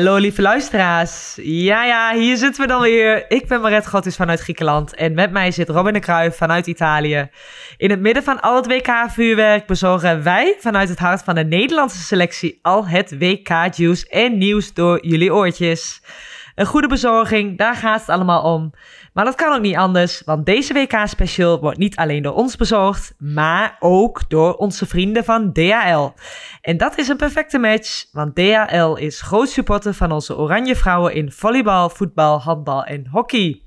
Hallo 0.00 0.16
lieve 0.16 0.42
luisteraars. 0.42 1.38
Ja, 1.42 1.84
ja, 1.84 2.14
hier 2.14 2.36
zitten 2.36 2.62
we 2.62 2.68
dan 2.68 2.80
weer. 2.80 3.24
Ik 3.30 3.48
ben 3.48 3.60
Maret 3.60 3.86
Gottis 3.86 4.16
vanuit 4.16 4.40
Griekenland 4.40 4.94
en 4.94 5.14
met 5.14 5.30
mij 5.30 5.50
zit 5.50 5.68
Robin 5.68 5.92
de 5.92 5.98
Kruijf 5.98 6.36
vanuit 6.36 6.66
Italië. 6.66 7.28
In 7.76 7.90
het 7.90 8.00
midden 8.00 8.22
van 8.22 8.40
al 8.40 8.56
het 8.56 8.66
WK-vuurwerk 8.66 9.66
bezorgen 9.66 10.22
wij 10.22 10.56
vanuit 10.58 10.88
het 10.88 10.98
hart 10.98 11.22
van 11.22 11.34
de 11.34 11.44
Nederlandse 11.44 11.98
selectie 12.02 12.58
al 12.62 12.86
het 12.86 13.18
WK-juice 13.18 14.08
en 14.08 14.38
nieuws 14.38 14.74
door 14.74 15.06
jullie 15.06 15.34
oortjes. 15.34 16.02
Een 16.60 16.66
goede 16.66 16.88
bezorging, 16.88 17.58
daar 17.58 17.74
gaat 17.74 18.00
het 18.00 18.08
allemaal 18.08 18.54
om. 18.54 18.72
Maar 19.12 19.24
dat 19.24 19.34
kan 19.34 19.54
ook 19.54 19.60
niet 19.60 19.76
anders, 19.76 20.22
want 20.24 20.46
deze 20.46 20.72
WK-special 20.72 21.60
wordt 21.60 21.78
niet 21.78 21.96
alleen 21.96 22.22
door 22.22 22.34
ons 22.34 22.56
bezorgd, 22.56 23.14
maar 23.18 23.76
ook 23.78 24.28
door 24.28 24.54
onze 24.54 24.86
vrienden 24.86 25.24
van 25.24 25.52
DHL. 25.52 26.08
En 26.60 26.76
dat 26.76 26.98
is 26.98 27.08
een 27.08 27.16
perfecte 27.16 27.58
match, 27.58 28.04
want 28.12 28.34
DHL 28.34 28.94
is 28.94 29.20
groot 29.20 29.48
supporter 29.48 29.94
van 29.94 30.12
onze 30.12 30.36
Oranje 30.36 30.76
Vrouwen 30.76 31.14
in 31.14 31.32
volleybal, 31.32 31.90
voetbal, 31.90 32.40
handbal 32.40 32.84
en 32.84 33.06
hockey. 33.10 33.62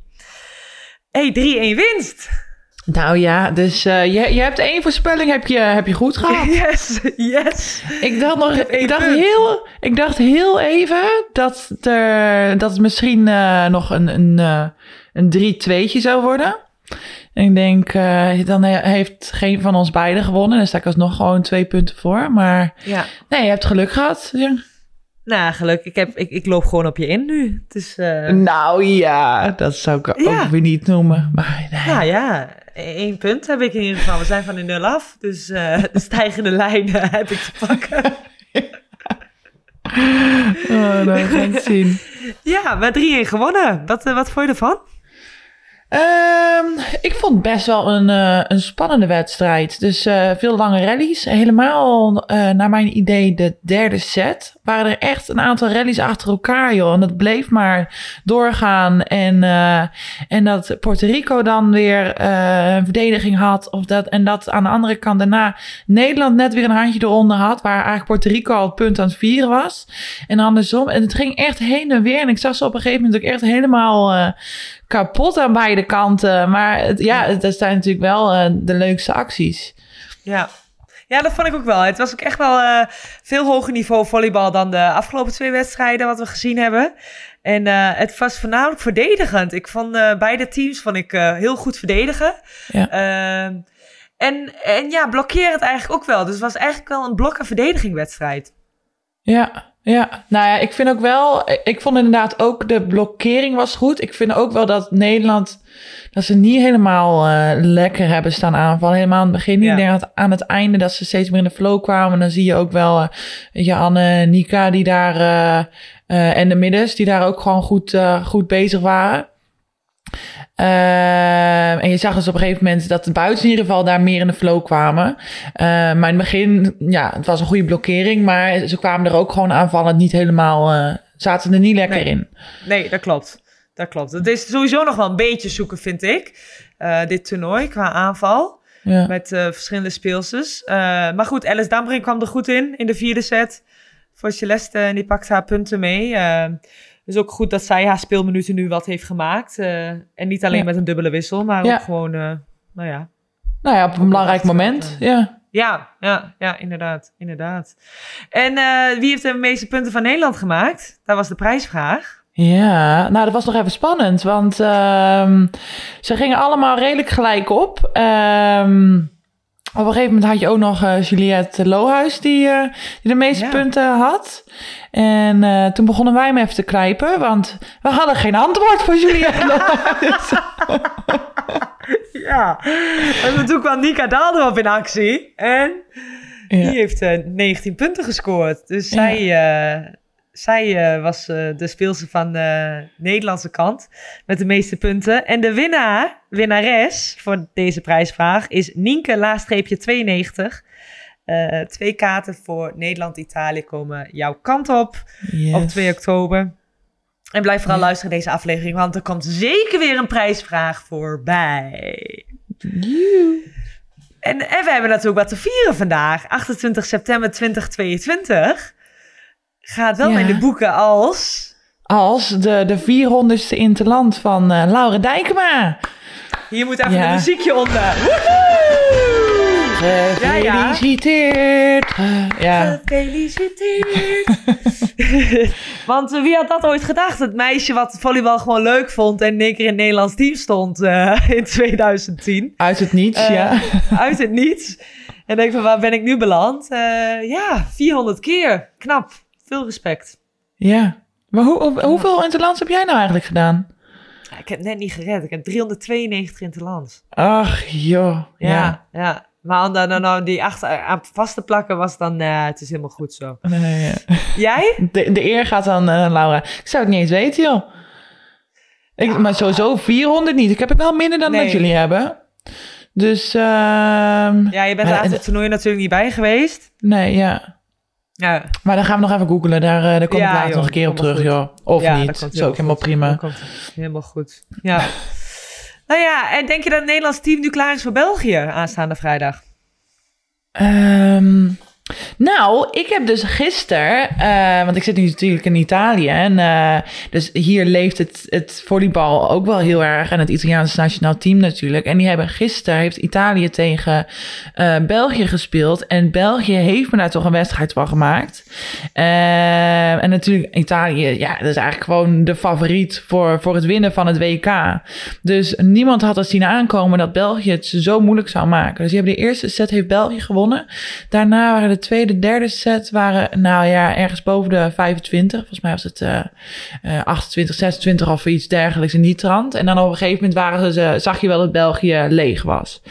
Hey, 1.12 1.30
3-1 1.30 1.76
winst! 1.76 2.43
Nou 2.86 3.18
ja, 3.18 3.52
dus 3.52 3.86
uh, 3.86 4.06
je, 4.06 4.34
je 4.34 4.42
hebt 4.42 4.60
één 4.60 4.82
voorspelling 4.82 5.32
heb 5.32 5.48
je, 5.48 5.60
heb 5.60 5.88
je 5.88 5.94
goed 5.94 6.18
gehad. 6.18 6.46
Yes, 6.56 7.00
yes. 7.18 7.84
Ik 8.02 8.20
dacht 8.20 8.36
nog, 8.38 8.52
ik, 8.54 8.88
dacht 8.88 9.06
heel, 9.06 9.68
ik 9.80 9.96
dacht 9.96 10.18
heel 10.18 10.60
even 10.60 11.02
dat 11.34 11.70
er, 11.82 12.58
dat 12.58 12.72
het 12.72 12.80
misschien 12.80 13.28
uh, 13.28 13.66
nog 13.66 13.90
een, 13.90 14.08
een, 14.08 14.38
uh, 14.40 14.66
een 15.14 15.56
3-2'tje 15.90 15.98
zou 16.00 16.22
worden. 16.22 16.56
En 17.34 17.44
ik 17.44 17.56
denk, 17.56 17.94
uh, 17.94 18.46
dan 18.46 18.64
heeft 18.64 19.32
geen 19.34 19.62
van 19.62 19.76
ons 19.76 19.92
beiden 19.92 20.24
gewonnen. 20.24 20.58
Dan 20.58 20.68
sta 20.68 20.78
ik 20.78 20.86
alsnog 20.86 21.16
gewoon 21.16 21.42
twee 21.42 21.66
punten 21.66 21.96
voor. 21.96 22.32
Maar 22.32 22.74
Ja. 22.84 23.06
nee, 23.30 23.44
je 23.44 23.50
hebt 23.50 23.66
geluk 23.66 23.92
gehad. 23.92 24.30
Ja. 24.34 24.56
Nou, 25.26 25.54
geluk. 25.54 25.84
Ik, 25.84 25.96
heb, 25.96 26.18
ik, 26.18 26.30
ik 26.30 26.46
loop 26.46 26.66
gewoon 26.66 26.86
op 26.86 26.98
je 26.98 27.08
in 27.08 27.26
nu. 27.26 27.64
Het 27.68 27.76
is, 27.76 27.98
eh, 27.98 28.30
Nou 28.30 28.84
ja, 28.86 29.50
dat 29.52 29.76
zou 29.76 30.00
ik 30.00 30.20
Ja. 30.22 30.42
ook 30.42 30.48
weer 30.50 30.62
niet 30.62 30.88
noemen. 30.88 31.32
Maar 31.34 31.68
nee. 31.72 31.82
nou 31.96 32.06
ja, 32.06 32.50
één 32.74 33.18
punt 33.18 33.48
heb 33.48 33.62
ik 33.62 33.74
in 33.74 33.82
ieder 33.82 33.98
geval. 33.98 34.20
We 34.20 34.26
zijn 34.26 34.44
van 34.44 34.56
de 34.56 34.62
nul 34.62 34.86
af. 34.86 35.18
Dus 35.20 35.50
eh, 35.50 35.84
de 35.92 36.00
stijgende 36.00 36.52
lijn 36.52 36.96
eh, 36.96 37.12
heb 37.12 37.30
ik 37.30 37.40
te 37.40 37.66
pakken. 37.66 38.16
Oh, 40.70 41.02
nou, 41.02 41.20
gaan 41.20 41.30
we 41.30 41.54
het 41.54 41.64
zien. 41.64 42.00
Ja, 42.42 42.76
met 42.76 42.98
3-1 42.98 43.00
gewonnen. 43.28 43.86
Wat, 43.86 44.06
eh, 44.06 44.14
wat 44.14 44.32
vond 44.32 44.46
je 44.46 44.52
ervan? 44.52 44.78
Ehm, 45.94 46.66
ik 47.02 47.14
vond 47.16 47.42
best 47.42 47.66
wel 47.66 47.92
een, 47.92 48.10
eh, 48.10 48.40
een 48.48 48.62
spannende 48.62 49.06
wedstrijd. 49.06 49.80
Dus 49.80 50.06
eh, 50.06 50.32
veel 50.38 50.58
lange 50.58 50.86
rallies. 50.86 51.24
Helemaal 51.24 52.26
eh, 52.26 52.50
naar 52.50 52.70
mijn 52.70 52.98
idee 52.98 53.34
de 53.34 53.56
derde 53.62 53.98
set. 53.98 54.56
Waren 54.64 54.92
er 54.92 54.98
echt 54.98 55.30
een 55.30 55.40
aantal 55.40 55.70
rallies 55.70 56.00
achter 56.00 56.30
elkaar, 56.30 56.76
joh. 56.76 56.94
En 56.94 57.00
dat 57.00 57.18
bleef 57.18 57.50
maar 57.50 57.96
doorgaan. 58.24 59.02
En, 59.02 59.44
en 60.28 60.44
dat 60.44 60.78
Puerto 60.80 61.08
Rico 61.08 61.42
dan 61.42 61.72
weer 61.72 62.22
een 62.22 62.84
verdediging 62.84 63.38
had. 63.38 63.72
Of 63.72 63.86
dat, 63.86 64.08
en 64.08 64.24
dat 64.24 64.50
aan 64.50 64.64
de 64.64 64.70
andere 64.70 64.96
kant 64.96 65.20
daarna 65.20 65.56
Nederland 65.86 66.36
net 66.36 66.54
weer 66.54 66.64
een 66.64 66.72
handje 66.72 67.00
eronder 67.04 67.38
had. 67.38 67.62
Waar 67.62 67.86
eigenlijk 67.86 68.06
Puerto 68.06 68.30
Rico 68.30 68.54
al 68.54 68.66
het 68.66 68.76
punt 68.76 69.00
aan 69.00 69.08
het 69.08 69.18
vieren 69.18 69.50
was. 69.50 69.88
En 70.28 70.40
andersom. 70.40 70.90
En 70.90 71.02
het 71.02 71.14
ging 71.14 71.36
echt 71.36 71.60
heen 71.60 71.92
en 71.92 72.04
weer. 72.04 72.22
En 72.22 72.30
ik 72.30 72.38
zag 72.38 72.56
ze 72.56 72.66
op 72.66 72.74
een 72.74 72.82
gegeven 72.82 73.04
moment 73.04 73.24
ook 73.24 73.30
echt 73.30 73.42
helemaal... 73.42 74.34
kapot 74.94 75.38
aan 75.38 75.54
beide 75.54 75.84
kanten. 75.86 76.50
Maar 76.50 76.78
het, 76.80 77.00
ja, 77.00 77.24
het- 77.24 77.42
dat 77.42 77.58
zijn 77.58 77.76
natuurlijk 77.76 78.04
wel 78.04 78.32
eh, 78.34 78.50
de 78.52 78.74
leukste 78.74 79.14
acties. 79.14 79.74
Ja. 80.24 80.50
Ja, 81.08 81.22
dat 81.22 81.34
vond 81.34 81.48
ik 81.48 81.54
ook 81.54 81.64
wel. 81.66 81.80
Het 81.82 81.98
was 81.98 82.12
ook 82.12 82.22
echt 82.22 82.38
wel 82.38 82.60
eh, 82.60 82.86
veel 83.24 83.46
hoger 83.46 83.72
niveau 83.72 84.06
volleybal 84.06 84.52
dan 84.52 84.72
de 84.72 84.90
afgelopen 84.92 85.32
twee 85.32 85.52
wedstrijden 85.52 86.08
wat 86.08 86.20
we 86.20 86.26
gezien 86.26 86.58
hebben. 86.58 86.94
En 87.42 87.68
eh, 87.68 87.90
het 87.94 88.18
was 88.18 88.40
voornamelijk 88.40 88.82
verdedigend. 88.82 89.54
Ik 89.54 89.68
vond 89.68 89.92
beide 90.20 90.48
teams 90.48 90.82
vond 90.82 90.96
ik, 90.96 91.12
heel 91.12 91.56
goed 91.56 91.78
verdedigen. 91.78 92.34
Ja. 92.68 92.90
Ehm, 92.90 93.56
en, 94.18 94.54
en 94.64 94.90
ja, 94.90 95.08
blokkeer 95.08 95.52
het 95.52 95.62
eigenlijk 95.62 96.02
ook 96.02 96.06
wel. 96.08 96.24
Dus 96.24 96.34
het 96.34 96.42
was 96.44 96.56
eigenlijk 96.56 96.90
wel 96.90 97.06
een 97.06 97.16
blok- 97.16 97.38
en 97.38 97.46
verdedigingwedstrijd. 97.46 98.54
Ja, 99.22 99.73
ja. 99.84 100.24
Nou 100.28 100.46
ja, 100.48 100.60
ik 100.60 100.74
vind 100.74 100.90
ook 100.90 101.00
wel... 101.00 101.50
Ik 101.64 101.82
vond 101.82 101.98
inderdaad 101.98 102.42
ook 102.42 102.68
de 102.68 102.82
blokkering 102.82 103.56
was 103.56 103.76
goed. 103.76 104.02
Ik 104.02 104.14
vind 104.14 104.34
ook 104.34 104.52
wel 104.52 104.66
dat 104.66 104.92
Nederland... 104.92 105.62
Dat 106.12 106.24
ze 106.24 106.36
niet 106.36 106.62
helemaal 106.62 107.28
eh, 107.28 107.52
lekker 107.62 108.08
hebben 108.08 108.32
staan 108.34 108.56
aanvallen. 108.56 108.96
Helemaal 108.96 109.20
aan 109.20 109.28
het 109.28 109.36
begin. 109.36 109.60
niet. 109.60 109.78
Ja. 109.78 110.12
Aan 110.14 110.32
het 110.32 110.42
einde 110.42 110.78
dat 110.78 110.92
ze 110.94 111.06
steeds 111.06 111.30
meer 111.30 111.38
in 111.38 111.44
de 111.44 111.50
flow 111.50 111.84
kwamen. 111.84 112.20
Dan 112.20 112.30
zie 112.30 112.44
je 112.44 112.56
ook 112.56 112.72
wel... 112.72 113.00
eh, 113.02 113.08
weet 113.54 113.66
je, 113.66 113.76
Anne, 113.76 114.26
Nika 114.26 114.70
die 114.70 114.84
daar... 114.84 115.16
eh, 115.16 115.66
eh, 116.08 116.38
en 116.38 116.50
de 116.50 116.56
middens 116.56 116.96
die 116.96 117.06
daar 117.06 117.26
ook 117.26 117.40
gewoon 117.40 117.62
goed, 117.64 117.94
eh, 117.94 118.26
goed 118.26 118.48
bezig 118.48 118.80
waren. 118.80 119.28
Ehm, 120.56 120.74
en 121.84 121.90
je 121.90 121.98
zag 121.98 122.16
dus 122.16 122.28
op 122.28 122.34
een 122.34 122.40
gegeven 122.40 122.64
moment 122.64 122.88
dat 122.90 123.04
de 123.04 123.12
buiten 123.12 123.44
in 123.44 123.50
ieder 123.50 123.66
geval 123.66 123.84
daar 123.84 124.02
meer 124.02 124.20
in 124.22 124.28
de 124.28 124.34
flow 124.34 124.64
kwamen. 124.66 125.16
Ehm, 125.54 126.00
maar 126.00 126.10
in 126.10 126.16
het 126.16 126.18
begin, 126.18 126.76
ja, 126.80 127.12
het 127.16 127.26
was 127.26 127.40
een 127.40 127.46
goede 127.46 127.66
blokkering. 127.66 128.24
Maar 128.26 128.68
ze 128.68 128.78
kwamen 128.78 129.06
er 129.12 129.18
ook 129.18 129.32
gewoon 129.32 129.52
aanvallend 129.52 129.98
niet 129.98 130.12
helemaal, 130.12 130.72
eh, 130.74 130.96
zaten 131.18 131.54
er 131.54 131.60
niet 131.60 131.76
lekker 131.76 131.96
Nee. 132.04 132.06
in. 132.06 132.28
Nee, 132.66 132.90
dat 132.90 133.00
klopt. 133.00 133.42
Dat 133.74 133.88
klopt. 133.88 134.12
Het 134.12 134.28
is 134.28 134.48
sowieso 134.48 134.84
nog 134.84 134.96
wel 134.96 135.10
een 135.10 135.16
beetje 135.16 135.50
zoeken, 135.50 135.78
vind 135.78 136.04
ik. 136.04 136.52
eh, 136.78 137.06
dit 137.08 137.26
toernooi 137.26 137.68
qua 137.68 137.92
aanval. 137.92 138.60
Ja. 138.82 139.08
Met 139.08 139.32
eh, 139.32 139.44
verschillende 139.44 139.90
speelsters. 139.90 140.64
Eh, 140.64 140.76
maar 141.12 141.26
goed, 141.26 141.46
Alice 141.46 141.70
Dambring 141.70 142.02
kwam 142.02 142.22
er 142.22 142.28
goed 142.28 142.48
in, 142.48 142.74
in 142.78 142.86
de 142.86 142.96
vierde 142.96 143.22
set. 143.22 143.64
Voor 144.14 144.32
Celeste, 144.32 144.80
en 144.80 144.96
die 144.96 145.06
pakt 145.06 145.30
haar 145.30 145.44
punten 145.44 145.80
mee. 145.80 146.16
Eh, 146.16 146.46
dus 147.06 147.18
ook 147.18 147.32
goed 147.32 147.50
dat 147.50 147.64
zij 147.64 147.86
haar 147.88 148.00
speelminuten 148.00 148.56
nu 148.56 148.68
wat 148.68 148.86
heeft 148.86 149.04
gemaakt. 149.04 149.60
Eh, 149.60 149.88
en 149.90 150.28
niet 150.28 150.46
alleen 150.46 150.58
Ja. 150.60 150.64
met 150.66 150.76
een 150.76 150.84
dubbele 150.84 151.10
wissel, 151.10 151.44
maar 151.46 151.66
Ja. 151.66 151.74
ook 151.74 151.82
gewoon, 151.82 152.14
eh, 152.14 152.32
nou 152.74 152.90
ja. 152.90 153.08
Nou 153.62 153.76
ja, 153.78 153.86
op 153.86 153.98
een 153.98 154.10
belangrijk 154.10 154.44
moment. 154.44 154.96
Ja. 155.00 155.42
Ja, 155.50 155.90
ja, 156.00 156.34
ja, 156.40 156.58
inderdaad, 156.58 157.14
inderdaad. 157.18 157.76
En 158.30 158.58
eh, 158.58 159.00
wie 159.00 159.10
heeft 159.10 159.22
de 159.24 159.34
meeste 159.34 159.68
punten 159.68 159.92
van 159.92 160.02
Nederland 160.02 160.38
gemaakt? 160.38 161.00
Dat 161.06 161.16
was 161.16 161.28
de 161.28 161.36
prijsvraag. 161.36 162.22
Ja, 162.32 163.10
nou 163.10 163.24
dat 163.26 163.34
was 163.34 163.46
nog 163.46 163.56
even 163.56 163.72
spannend, 163.72 164.22
want 164.22 164.60
ehm, 164.60 165.46
ze 166.02 166.16
gingen 166.16 166.38
allemaal 166.38 166.78
redelijk 166.78 167.10
gelijk 167.10 167.50
op. 167.50 167.90
Ehm, 167.94 169.00
op 169.76 169.86
een 169.86 169.94
gegeven 169.94 170.14
moment 170.14 170.32
had 170.32 170.40
je 170.40 170.48
ook 170.48 170.58
nog 170.58 170.84
eh, 170.84 171.02
Juliette 171.02 171.68
Lohuis 171.68 172.20
die, 172.20 172.48
eh, 172.48 172.62
die 173.02 173.12
de 173.12 173.16
meeste 173.16 173.44
Ja. 173.46 173.50
punten 173.52 173.98
had. 173.98 174.44
En 174.92 175.44
eh, 175.44 175.66
toen 175.66 175.86
begonnen 175.86 176.14
wij 176.14 176.26
hem 176.26 176.38
even 176.38 176.56
te 176.56 176.64
knijpen, 176.64 177.20
want 177.20 177.58
we 177.82 177.90
hadden 177.90 178.16
geen 178.16 178.36
antwoord 178.36 178.82
voor 178.82 178.96
Juliette 178.96 179.46
Lohuis. 179.52 180.32
Ja, 182.12 182.60
en 183.26 183.46
toen 183.46 183.60
kwam 183.62 183.80
Nika 183.80 184.08
Daal 184.08 184.40
erop 184.40 184.58
in 184.58 184.68
actie. 184.68 185.34
En 185.36 185.72
die 186.48 186.66
heeft 186.70 187.02
eh, 187.02 187.18
19 187.26 187.76
punten 187.76 188.04
gescoord. 188.04 188.68
Dus 188.68 188.90
zij, 188.90 189.18
zij 190.34 190.94
eh, 190.96 191.02
was 191.02 191.28
eh, 191.28 191.58
de 191.58 191.68
speelster 191.68 192.08
van 192.08 192.32
de 192.32 192.84
Nederlandse 192.98 193.50
kant 193.50 193.90
met 194.26 194.38
de 194.38 194.46
meeste 194.46 194.78
punten. 194.78 195.26
En 195.26 195.42
de 195.42 195.54
winnaar, 195.54 196.22
winnares 196.30 197.16
voor 197.20 197.48
deze 197.54 197.82
prijsvraag 197.82 198.48
is 198.48 198.72
Nienke 198.74 199.18
laagstreepje 199.18 199.78
92. 199.78 200.64
Eh, 201.26 201.60
twee 201.60 201.94
kaarten 201.94 202.36
voor 202.36 202.74
Nederland-Italië 202.76 203.64
komen 203.64 204.08
jouw 204.12 204.34
kant 204.34 204.70
op 204.70 205.04
Yes. 205.32 205.54
op 205.54 205.68
2 205.68 205.92
oktober. 205.92 206.54
En 207.32 207.42
blijf 207.42 207.62
vooral 207.62 207.80
Ja. 207.80 207.84
luisteren 207.86 208.12
naar 208.12 208.20
deze 208.20 208.32
aflevering, 208.36 208.76
want 208.76 208.96
er 208.96 209.02
komt 209.02 209.26
zeker 209.26 209.80
weer 209.80 209.98
een 209.98 210.08
prijsvraag 210.08 210.84
voorbij. 210.84 212.26
En, 214.20 214.40
en 214.50 214.64
we 214.64 214.70
hebben 214.72 214.90
natuurlijk 214.90 215.18
wat 215.18 215.28
te 215.28 215.36
vieren 215.36 215.76
vandaag. 215.76 216.28
28 216.28 216.86
september 216.86 217.32
2022 217.32 218.74
gaat 219.66 219.98
wel 219.98 220.10
Ja. 220.10 220.20
in 220.20 220.28
de 220.28 220.38
boeken 220.38 220.74
als... 220.74 221.52
Als 221.84 222.28
de, 222.30 222.64
de 222.68 222.80
400ste 222.80 223.58
interland 223.58 224.18
van 224.18 224.52
eh 224.52 224.64
Laura 224.68 224.98
Dijkema. 224.98 225.78
Hier 226.50 226.66
moet 226.66 226.80
even 226.80 226.92
Ja. 226.94 227.08
een 227.08 227.14
muziekje 227.14 227.56
onder. 227.56 227.94
Woehoe! 228.04 228.62
Ja, 230.22 230.34
ja. 230.34 230.74
Gefeliciteerd. 230.74 231.94
Ja. 232.40 232.80
Gefeliciteerd. 232.86 234.28
Want 235.86 236.14
eh, 236.14 236.22
wie 236.22 236.36
had 236.36 236.48
dat 236.48 236.66
ooit 236.66 236.84
gedacht? 236.84 237.20
Het 237.20 237.34
meisje 237.36 237.74
wat 237.74 237.98
volleybal 238.00 238.40
gewoon 238.40 238.62
leuk 238.62 238.92
vond 238.92 239.22
en 239.22 239.34
in 239.34 239.42
één 239.42 239.54
keer 239.56 239.64
in 239.66 239.68
het 239.72 239.78
Nederlands 239.80 240.16
team 240.16 240.36
stond 240.36 240.82
eh, 240.82 241.20
in 241.38 241.44
2010. 241.44 242.54
Uit 242.58 242.80
het 242.80 242.94
niets, 242.94 243.28
ja. 243.28 243.60
Uit 244.00 244.18
het 244.18 244.32
niets. 244.32 244.78
En 245.26 245.36
denk 245.38 245.52
van, 245.52 245.62
waar 245.62 245.80
ben 245.80 245.94
ik 245.94 246.02
nu 246.02 246.18
beland? 246.18 246.68
Ja, 247.22 247.66
400 247.76 248.20
keer. 248.20 248.70
Knap. 248.78 249.12
Veel 249.54 249.66
respect. 249.66 250.18
Ja. 250.56 250.98
Maar 251.30 251.44
hoe, 251.44 251.62
hoe- 251.64 251.82
hoeveel 251.84 252.24
interlands 252.24 252.60
heb 252.60 252.68
jij 252.70 252.84
nou 252.84 252.96
eigenlijk 252.96 253.26
gedaan? 253.26 253.68
Ja, 254.32 254.38
ik 254.38 254.48
heb 254.48 254.60
net 254.60 254.78
niet 254.78 254.94
gered. 254.94 255.24
Ik 255.24 255.30
heb 255.30 255.44
392 255.44 256.42
in 256.42 256.48
het 256.48 256.60
land. 256.60 257.04
Ach, 257.10 257.64
joh. 257.66 258.18
Ja, 258.38 258.50
Ja. 258.50 258.86
ja. 258.92 259.26
Maar 259.42 259.68
om 259.68 259.74
dan 259.74 260.02
nou 260.02 260.24
die 260.24 260.44
achter 260.44 260.80
aan 260.82 261.00
vast 261.14 261.34
te 261.34 261.42
plakken 261.42 261.78
was 261.78 261.98
dan... 261.98 262.16
Nee, 262.16 262.28
het 262.30 262.62
is 262.62 262.70
helemaal 262.70 262.90
goed 262.90 263.14
zo. 263.14 263.38
Nee, 263.42 263.82
ja. 263.82 263.94
Jij? 264.36 264.78
De, 264.92 265.12
de 265.12 265.24
eer 265.32 265.46
gaat 265.46 265.68
aan 265.68 265.90
eh, 265.90 266.12
Laura. 266.12 266.38
Ik 266.44 266.62
zou 266.68 266.84
het 266.84 266.92
niet 266.92 267.02
eens 267.02 267.10
weten, 267.10 267.44
joh. 267.44 267.62
Ik, 268.96 269.18
Maar 269.18 269.36
sowieso 269.36 269.76
400 269.76 270.36
niet. 270.36 270.52
Ik 270.52 270.60
heb 270.60 270.70
het 270.70 270.78
wel 270.78 270.94
minder 270.94 271.20
dan 271.20 271.32
Nee. 271.32 271.44
dat 271.44 271.52
jullie 271.52 271.74
hebben. 271.74 272.18
Dus, 272.94 273.34
ehm, 273.34 274.48
Ja, 274.52 274.64
je 274.64 274.76
bent 274.76 274.90
er 274.90 274.98
aan 275.00 275.12
het 275.12 275.24
toernooi 275.24 275.48
natuurlijk 275.48 275.78
niet 275.82 275.90
bij 275.90 276.12
geweest. 276.12 276.72
nee, 276.78 277.16
ja. 277.16 277.62
Ja, 278.16 278.44
Maar 278.64 278.76
dan 278.76 278.86
gaan 278.86 278.96
we 278.96 279.02
nog 279.08 279.16
even 279.16 279.28
googelen. 279.28 279.62
Daar, 279.62 279.78
eh, 279.94 280.00
daar 280.00 280.08
kom 280.08 280.18
ik 280.18 280.24
Ja, 280.24 280.34
later 280.34 280.48
joh, 280.48 280.56
nog 280.58 280.66
een 280.66 280.72
keer 280.72 280.90
op 280.90 280.96
terug, 280.96 281.16
goed. 281.16 281.26
joh. 281.26 281.48
Of 281.64 281.82
ja, 281.82 281.98
niet. 281.98 282.20
dat 282.20 282.34
is 282.34 282.42
ook 282.42 282.52
helemaal 282.56 282.76
goed. 282.76 282.84
prima. 282.84 283.20
Helemaal 283.76 284.02
goed. 284.02 284.44
Ja. 284.62 284.78
nou 285.88 286.02
ja, 286.02 286.38
en 286.38 286.46
denk 286.46 286.64
je 286.64 286.70
dat 286.70 286.78
het 286.80 286.88
Nederlands 286.88 287.20
team 287.20 287.40
nu 287.40 287.50
klaar 287.50 287.74
is 287.74 287.82
voor 287.82 287.92
België 287.92 288.36
aanstaande 288.36 288.96
vrijdag? 288.96 289.42
Ehm, 290.52 291.48
nou, 292.18 292.68
ik 292.72 292.88
heb 292.88 293.08
dus 293.08 293.24
gisteren, 293.24 294.10
eh, 294.10 294.66
want 294.66 294.76
ik 294.78 294.84
zit 294.84 294.96
nu 294.96 295.06
natuurlijk 295.06 295.46
in 295.46 295.56
Italië. 295.56 296.08
En 296.08 296.40
eh, 296.40 296.78
dus 297.10 297.30
hier 297.34 297.66
leeft 297.66 297.98
het, 297.98 298.26
het 298.30 298.64
volleybal 298.66 299.30
ook 299.30 299.46
wel 299.46 299.58
heel 299.58 299.84
erg. 299.84 300.12
En 300.12 300.20
het 300.20 300.30
Italiaanse 300.30 300.80
nationaal 300.80 301.18
team 301.18 301.38
natuurlijk. 301.38 301.86
En 301.86 301.98
die 301.98 302.08
hebben 302.08 302.30
gisteren, 302.30 302.80
heeft 302.80 302.98
Italië 302.98 303.50
tegen 303.50 304.06
eh, 304.54 304.76
België 304.88 305.28
gespeeld. 305.28 305.88
En 305.88 306.12
België 306.12 306.56
heeft 306.56 306.92
me 306.92 306.98
daar 306.98 307.10
toch 307.10 307.26
een 307.26 307.32
wedstrijd 307.32 307.74
van 307.74 307.88
gemaakt. 307.88 308.44
En 308.94 310.10
natuurlijk 310.10 310.56
Italië, 310.56 311.08
ja, 311.08 311.38
dat 311.38 311.48
is 311.48 311.56
eigenlijk 311.56 311.84
gewoon 311.84 312.24
de 312.24 312.36
favoriet 312.36 313.04
voor, 313.08 313.42
voor 313.42 313.56
het 313.56 313.66
winnen 313.66 313.94
van 313.94 314.08
het 314.08 314.18
WK. 314.18 314.52
Dus 315.22 315.54
niemand 315.58 316.02
had 316.02 316.16
het 316.16 316.30
zien 316.30 316.44
aankomen 316.44 316.98
dat 316.98 317.14
België 317.14 317.52
het 317.52 317.66
zo 317.66 318.00
moeilijk 318.00 318.30
zou 318.30 318.48
maken. 318.48 318.82
Dus 318.82 318.92
die 318.92 318.96
hebben 319.02 319.16
de 319.16 319.22
eerste 319.22 319.48
set 319.48 319.70
heeft 319.70 319.88
België 319.88 320.22
gewonnen. 320.22 320.66
Daarna 321.10 321.54
waren 321.54 321.73
de 321.74 321.80
tweede, 321.80 322.20
derde 322.20 322.48
set 322.48 322.90
waren, 322.90 323.42
nou 323.42 323.66
ja, 323.66 323.96
ergens 323.96 324.24
boven 324.24 324.50
de 324.50 324.72
25. 324.76 325.40
Volgens 325.40 325.62
mij 325.62 325.72
was 325.72 325.84
het 325.84 326.02
eh, 326.02 327.02
28, 327.04 327.56
26 327.56 328.10
of 328.10 328.26
iets 328.26 328.48
dergelijks 328.48 328.94
in 328.94 329.02
die 329.02 329.16
trant. 329.16 329.56
En 329.56 329.66
dan 329.66 329.80
op 329.80 329.90
een 329.90 329.98
gegeven 329.98 330.16
moment 330.16 330.34
waren 330.34 330.74
ze, 330.74 330.96
zag 330.98 331.22
je 331.22 331.28
wel 331.28 331.38
dat 331.38 331.52
België 331.52 332.06
leeg 332.10 332.44
was. 332.44 332.82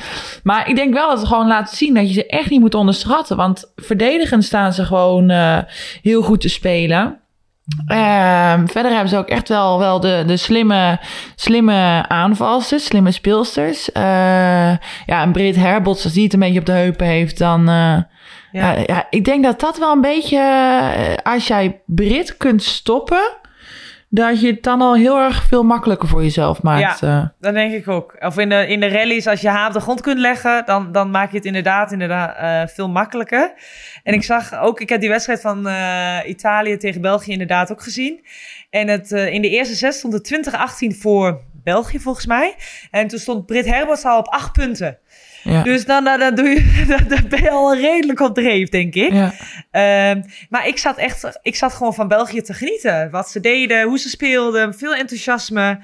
Maar 0.42 0.68
ik 0.68 0.76
denk 0.76 0.94
wel 0.94 1.08
dat 1.08 1.18
het 1.18 1.28
gewoon 1.28 1.46
laat 1.46 1.70
zien 1.70 1.94
dat 1.94 2.08
je 2.08 2.14
ze 2.14 2.26
echt 2.26 2.50
niet 2.50 2.60
moet 2.60 2.74
onderschatten. 2.74 3.36
Want 3.36 3.72
verdedigend 3.76 4.44
staan 4.44 4.72
ze 4.72 4.84
gewoon 4.84 5.30
eh, 5.30 5.58
heel 6.02 6.22
goed 6.22 6.40
te 6.40 6.48
spelen. 6.48 7.20
Ehm, 7.86 8.66
verder 8.66 8.90
hebben 8.90 9.08
ze 9.08 9.16
ook 9.16 9.28
echt 9.28 9.48
wel, 9.48 9.78
wel 9.78 10.00
de, 10.00 10.22
de 10.26 10.36
slimme, 10.36 11.00
slimme 11.34 12.04
aanvalsters, 12.08 12.84
slimme 12.84 13.10
speelsters. 13.10 13.92
Eh, 13.92 14.02
ja, 15.06 15.22
en 15.22 15.32
Brit 15.32 15.56
Herbots, 15.56 16.04
als 16.04 16.12
die 16.12 16.24
het 16.24 16.32
een 16.32 16.38
beetje 16.38 16.58
op 16.58 16.66
de 16.66 16.72
heupen 16.72 17.06
heeft, 17.06 17.38
dan... 17.38 17.68
eh, 17.68 17.98
ja. 18.52 18.76
Ja, 18.86 19.06
ik 19.10 19.24
denk 19.24 19.44
dat 19.44 19.60
dat 19.60 19.78
wel 19.78 19.92
een 19.92 20.00
beetje... 20.00 20.38
eh, 20.38 21.32
als 21.32 21.46
jij 21.46 21.80
Brit 21.86 22.36
kunt 22.36 22.62
stoppen... 22.62 23.40
dat 24.08 24.40
je 24.40 24.46
het 24.46 24.62
dan 24.62 24.80
al 24.80 24.94
heel 24.94 25.18
erg 25.18 25.42
veel 25.44 25.62
makkelijker 25.62 26.08
voor 26.08 26.22
jezelf 26.22 26.62
maakt. 26.62 27.02
eh. 27.02 27.24
Dat 27.40 27.54
denk 27.54 27.72
ik 27.72 27.88
ook. 27.88 28.16
Of 28.20 28.38
in 28.38 28.48
de, 28.48 28.66
in 28.66 28.80
de 28.80 28.88
rallies, 28.88 29.26
als 29.26 29.40
je 29.40 29.48
haar 29.48 29.66
op 29.66 29.72
de 29.72 29.80
grond 29.80 30.00
kunt 30.00 30.18
leggen, 30.18 30.62
dan, 30.66 30.92
dan 30.92 31.10
maak 31.10 31.30
je 31.30 31.36
het 31.36 31.46
inderdaad, 31.46 31.92
inderdaad 31.92 32.36
eh, 32.36 32.74
veel 32.74 32.88
makkelijker. 32.88 33.52
En 34.02 34.14
ik 34.14 34.22
zag 34.22 34.60
ook, 34.60 34.80
ik 34.80 34.88
heb 34.88 35.00
die 35.00 35.08
wedstrijd 35.08 35.40
van 35.40 35.68
eh, 35.68 36.18
Italië 36.26 36.76
tegen 36.76 37.00
België 37.00 37.32
inderdaad 37.32 37.72
ook 37.72 37.82
gezien. 37.82 38.24
En 38.70 38.88
het, 38.88 39.12
eh, 39.12 39.32
in 39.32 39.42
de 39.42 39.48
eerste 39.48 39.76
set 39.76 39.94
stond 39.94 40.12
het 40.12 40.24
20-18 40.24 40.96
voor 41.00 41.40
België 41.64 41.98
volgens 42.00 42.26
mij. 42.26 42.54
En 42.90 43.06
toen 43.08 43.18
stond 43.18 43.46
Brit 43.46 43.66
Herberts 43.66 44.04
al 44.04 44.18
op 44.18 44.28
acht 44.28 44.52
punten. 44.52 44.98
ja. 45.42 45.62
Dus 45.62 45.84
dan, 45.84 46.04
dan, 46.04 46.18
dan, 46.18 46.34
doe 46.34 46.48
je, 46.48 46.84
dan, 46.96 47.08
dan 47.08 47.28
ben 47.28 47.42
je 47.42 47.50
al 47.50 47.76
redelijk 47.76 48.20
op 48.20 48.34
dreef, 48.34 48.68
denk 48.68 48.94
ik. 48.94 49.12
ja. 49.12 49.32
Ehm, 49.70 50.22
maar 50.48 50.66
ik 50.66 50.78
zat 50.78 50.96
echt, 50.96 51.38
ik 51.42 51.56
zat 51.56 51.72
gewoon 51.72 51.94
van 51.94 52.08
België 52.08 52.40
te 52.42 52.54
genieten. 52.54 53.10
Wat 53.10 53.30
ze 53.30 53.40
deden, 53.40 53.82
hoe 53.82 53.98
ze 53.98 54.08
speelden, 54.08 54.74
veel 54.74 54.94
enthousiasme. 54.94 55.80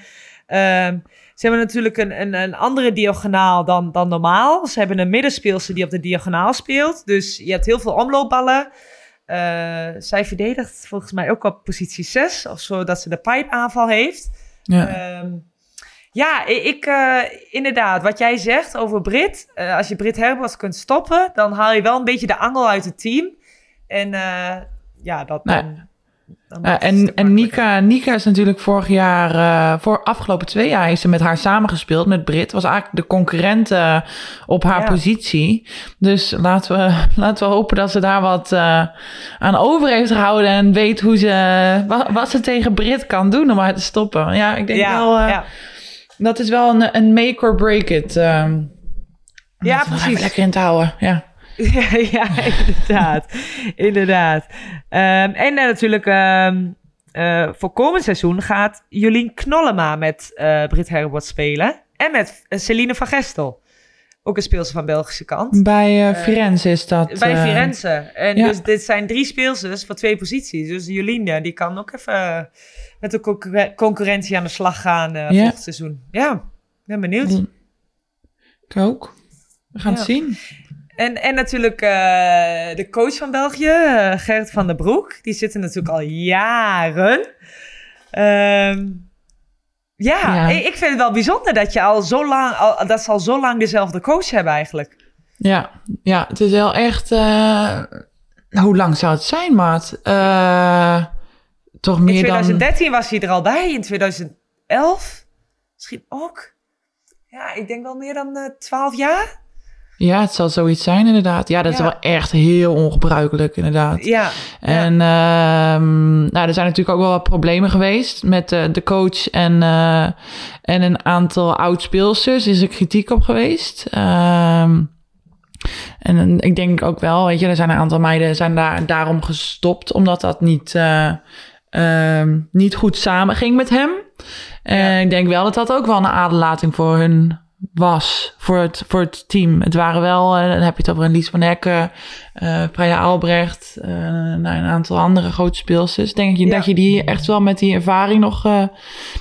Ehm, 0.47 0.99
ze 1.35 1.47
hebben 1.47 1.61
natuurlijk 1.67 1.97
een, 1.97 2.21
een, 2.21 2.35
een 2.35 2.55
andere 2.55 2.93
diagonaal 2.93 3.65
dan, 3.65 3.93
dan 3.93 4.09
normaal. 4.09 4.67
Ze 4.67 4.79
hebben 4.79 4.99
een 4.99 5.11
middenspeelster 5.11 5.75
die 5.75 5.85
op 5.85 5.91
de 5.91 6.01
diagonaal 6.01 6.53
speelt. 6.53 7.07
Dus 7.07 7.37
je 7.37 7.51
hebt 7.53 7.67
heel 7.67 7.81
veel 7.81 7.93
omloopballen. 7.93 8.69
Eh, 9.25 9.89
zij 9.99 10.25
verdedigt 10.25 10.87
volgens 10.87 11.13
mij 11.13 11.31
ook 11.31 11.45
op 11.45 11.65
positie 11.65 12.05
6, 12.05 12.47
of 12.47 12.61
zo 12.61 12.85
dat 12.85 13.01
ze 13.01 13.09
de 13.09 13.17
pipe 13.17 13.51
aanval 13.51 13.89
heeft. 13.89 14.31
ja. 14.63 14.89
Ehm, 14.89 15.33
ja, 16.19 16.47
ik, 16.47 16.85
eh, 16.87 17.19
inderdaad, 17.51 18.03
wat 18.03 18.19
jij 18.19 18.37
zegt 18.37 18.77
over 18.77 19.01
Brit. 19.01 19.51
eh, 19.55 19.77
als 19.77 19.89
je 19.89 19.97
Brit 19.97 20.17
Herberts 20.17 20.57
kunt 20.57 20.75
stoppen, 20.77 21.31
dan 21.35 21.53
haal 21.53 21.73
je 21.73 21.83
wel 21.83 21.99
een 21.99 22.05
beetje 22.05 22.27
de 22.27 22.39
angel 22.39 22.69
uit 22.69 22.85
het 22.85 23.01
team. 23.01 23.29
En 23.87 24.15
eh, 24.15 24.57
ja, 25.03 25.25
dat 25.25 25.45
Nou, 25.45 25.65
dan, 26.49 26.65
en 26.65 27.15
en. 27.15 27.35
Nika, 27.35 27.81
Nika 27.81 28.15
is 28.15 28.25
natuurlijk 28.25 28.59
vorig 28.61 28.89
jaar, 28.89 29.81
voor 29.81 30.03
afgelopen 30.03 30.47
twee 30.47 30.69
jaar, 30.69 30.87
heeft 30.87 31.01
ze 31.01 31.09
met 31.09 31.21
haar 31.21 31.37
samengespeeld 31.37 32.07
met 32.07 32.25
Brit. 32.25 32.53
Was 32.53 32.65
eigenlijk 32.65 32.97
de 32.97 33.07
concurrent 33.07 33.71
op 34.47 34.63
haar 34.63 34.81
Ja. 34.81 34.87
positie. 34.91 35.69
Dus 35.99 36.35
laten 36.39 36.77
we, 36.77 37.05
laten 37.23 37.49
we 37.49 37.55
hopen 37.55 37.77
dat 37.77 37.91
ze 37.91 38.01
daar 38.01 38.21
wat 38.21 38.53
aan 39.39 39.57
over 39.57 39.89
heeft 39.89 40.11
gehouden 40.11 40.51
en 40.51 40.73
weet 40.73 41.01
hoe 41.01 41.17
ze, 41.17 41.85
wat, 41.87 42.11
wat 42.11 42.29
ze 42.29 42.41
tegen 42.41 42.75
Brit 42.75 43.07
kan 43.07 43.31
doen 43.31 43.51
om 43.51 43.59
haar 43.59 43.75
te 43.75 43.81
stoppen. 43.81 44.37
Ja, 44.37 44.57
ik 44.57 44.67
denk 44.67 44.79
ja, 44.79 44.97
wel, 44.97 45.19
ja. 45.19 45.45
Dat 46.19 46.39
is 46.39 46.49
wel 46.49 46.71
een, 46.75 46.97
een 46.97 47.13
make 47.13 47.47
or 47.47 47.55
break 47.55 47.89
it. 47.89 48.17
ehm, 48.17 48.63
Ja, 49.59 49.85
precies. 49.89 50.21
lekker 50.21 50.43
in 50.43 50.51
te 50.51 50.59
houden, 50.59 50.95
ja. 50.99 51.25
ja, 51.57 51.87
ja, 52.11 52.29
inderdaad. 52.45 53.27
inderdaad. 53.75 54.47
Ehm, 54.89 55.31
en 55.33 55.59
eh, 55.59 55.67
natuurlijk, 55.67 56.07
ehm, 56.07 56.67
eh, 57.13 57.49
voor 57.53 57.71
komend 57.73 58.05
seizoen 58.05 58.43
gaat 58.43 58.85
Jolien 58.89 59.35
Knollema 59.35 59.97
met 59.97 60.31
eh 60.35 60.65
Brit 60.65 60.89
Herberts 60.89 61.29
spelen. 61.29 61.81
En 61.97 62.11
met 62.13 62.45
Celine 62.49 62.95
van 62.95 63.07
Gestel. 63.07 63.61
Ook 64.29 64.37
een 64.37 64.43
speelster 64.43 64.75
van 64.75 64.87
Belgische 64.87 65.25
kant. 65.25 65.63
Bij 65.63 66.09
eh, 66.09 66.23
Firenze 66.23 66.71
is 66.71 66.87
dat. 66.87 67.19
Bij 67.19 67.33
eh, 67.33 67.43
Firenze. 67.43 67.89
En 68.15 68.37
ja. 68.37 68.47
dus 68.49 68.63
dit 68.63 68.83
zijn 68.83 69.07
drie 69.07 69.25
speelsters 69.25 69.85
voor 69.85 69.95
twee 69.95 70.17
posities. 70.17 70.69
Dus 70.69 70.87
Jolien, 70.87 71.43
die 71.43 71.53
kan 71.53 71.79
ook 71.79 71.93
even 71.93 72.51
met 73.01 73.11
de 73.11 73.21
concurre- 73.21 73.73
concurrentie 73.75 74.37
aan 74.37 74.43
de 74.43 74.49
slag 74.49 74.81
gaan 74.81 75.15
eh 75.17 75.31
Ja. 75.31 75.39
volgend 75.39 75.63
seizoen. 75.63 76.03
Ja, 76.11 76.45
ben 76.85 77.01
benieuwd. 77.01 77.31
Ik 78.69 78.77
ook. 78.77 79.15
We 79.73 79.79
gaan 79.79 79.93
Ja. 79.93 79.99
het 79.99 80.07
zien. 80.07 80.37
En, 80.97 81.23
en 81.23 81.35
natuurlijk 81.35 81.79
de 82.77 82.87
coach 82.91 83.15
van 83.17 83.31
België, 83.31 83.73
Gerrit 84.17 84.51
van 84.51 84.67
der 84.67 84.77
Broek. 84.77 85.19
Die 85.23 85.35
zit 85.35 85.55
er 85.55 85.61
natuurlijk 85.61 85.95
al 85.95 86.01
jaren. 86.01 87.29
Ehm, 88.11 88.87
ja, 89.99 90.35
Ja. 90.35 90.49
Ik, 90.49 90.67
ik 90.67 90.77
vind 90.77 90.91
het 90.91 90.99
wel 90.99 91.13
bijzonder 91.13 91.55
dat, 91.55 91.73
je 91.73 91.83
al 91.83 92.03
zo 92.03 92.27
lang, 92.27 92.55
al, 92.55 92.87
dat 92.87 93.01
ze 93.01 93.11
al 93.11 93.21
zo 93.21 93.41
lang 93.41 93.59
dezelfde 93.61 94.01
coach 94.01 94.31
hebben 94.31 94.53
eigenlijk. 94.53 94.97
Ja, 95.37 95.71
ja, 96.03 96.25
het 96.29 96.41
is 96.41 96.51
wel 96.51 96.75
echt. 96.75 97.13
eh, 97.13 97.83
hoe 98.51 98.77
lang 98.77 98.97
zou 98.97 99.13
het 99.13 99.23
zijn, 99.23 99.55
maat? 99.55 99.99
Eh, 100.03 101.05
toch 101.81 101.99
In 101.99 102.05
meer 102.05 102.19
2013 102.19 102.91
was 102.91 103.11
hij 103.11 103.21
er 103.21 103.29
al 103.29 103.43
bij, 103.43 103.73
in 103.73 103.83
2011 103.83 105.25
misschien 105.75 106.05
ook. 106.09 106.53
Ja, 107.27 107.55
ik 107.55 107.69
denk 107.69 107.83
wel 107.83 107.95
meer 107.95 108.15
dan 108.15 108.37
eh 108.37 108.51
12 108.59 108.97
jaar. 108.97 109.41
Ja, 109.99 110.21
het 110.21 110.33
zal 110.33 110.49
zoiets 110.49 110.83
zijn, 110.83 111.07
inderdaad. 111.07 111.49
Ja, 111.49 111.63
dat 111.63 111.73
is 111.73 111.79
wel 111.81 111.99
echt 112.01 112.31
heel 112.31 112.75
ongebruikelijk, 112.75 113.57
inderdaad. 113.57 114.05
Ja, 114.05 114.31
En 114.61 115.01
ehm, 115.01 116.19
nou, 116.19 116.47
er 116.47 116.55
zijn 116.55 116.67
natuurlijk 116.67 116.97
ook 116.97 117.03
wel 117.03 117.11
wat 117.11 117.23
problemen 117.23 117.71
geweest 117.71 118.23
met 118.23 118.53
eh, 118.53 118.65
de 118.73 118.83
coach 118.83 119.31
en, 119.31 119.63
eh, 119.63 120.03
en 120.63 120.83
een 120.83 121.05
aantal 121.05 121.57
oud-speelsters. 121.57 122.47
Is 122.47 122.63
er 122.63 122.69
kritiek 122.69 123.11
op 123.11 123.23
geweest. 123.23 123.87
Ehm, 123.91 124.81
en 125.99 126.39
ik 126.41 126.57
denk 126.57 126.83
ook 126.83 127.01
wel, 127.01 127.27
weet 127.27 127.41
je, 127.41 127.47
er 127.47 127.57
zijn 127.57 127.71
een 127.71 127.77
aantal 127.77 128.01
meiden 128.01 128.37
zijn 128.37 128.55
daar, 128.55 128.87
daarom 128.87 129.23
gestopt, 129.23 129.93
omdat 129.93 130.21
dat 130.21 130.41
niet, 130.41 130.75
ehm, 131.71 132.39
niet 132.53 132.75
goed 132.75 132.97
samenging 132.97 133.57
met 133.57 133.71
hem. 133.71 133.91
En 134.63 134.77
Ja. 134.77 134.99
ik 134.99 135.11
denk 135.11 135.29
wel 135.29 135.45
dat 135.45 135.55
dat 135.55 135.73
ook 135.73 135.87
wel 135.87 135.97
een 135.97 136.07
aderlating 136.07 136.75
voor 136.75 136.97
hun 136.97 137.39
was, 137.75 138.35
voor 138.39 138.59
het, 138.59 138.83
voor 138.89 139.01
het 139.01 139.29
team. 139.29 139.61
Het 139.63 139.75
waren 139.75 140.01
wel, 140.01 140.37
eh, 140.37 140.43
dan 140.49 140.61
heb 140.61 140.77
je 140.77 140.83
het 140.83 140.91
over 140.91 141.05
een 141.05 141.11
Lies 141.13 141.31
van 141.31 141.41
Hekken, 141.41 141.91
eh 142.35 142.65
Freya 142.73 143.01
Albrecht, 143.01 143.79
nou, 143.83 144.57
een 144.57 144.65
aantal 144.65 144.99
andere 144.99 145.31
grote 145.31 145.59
speelsters. 145.59 146.13
Denk 146.15 146.37
je 146.37 146.47
Ja. 146.47 146.55
dat 146.57 146.65
je 146.65 146.75
die 146.75 147.05
echt 147.05 147.27
wel 147.27 147.41
met 147.41 147.59
die 147.59 147.75
ervaring 147.75 148.21
nog, 148.21 148.43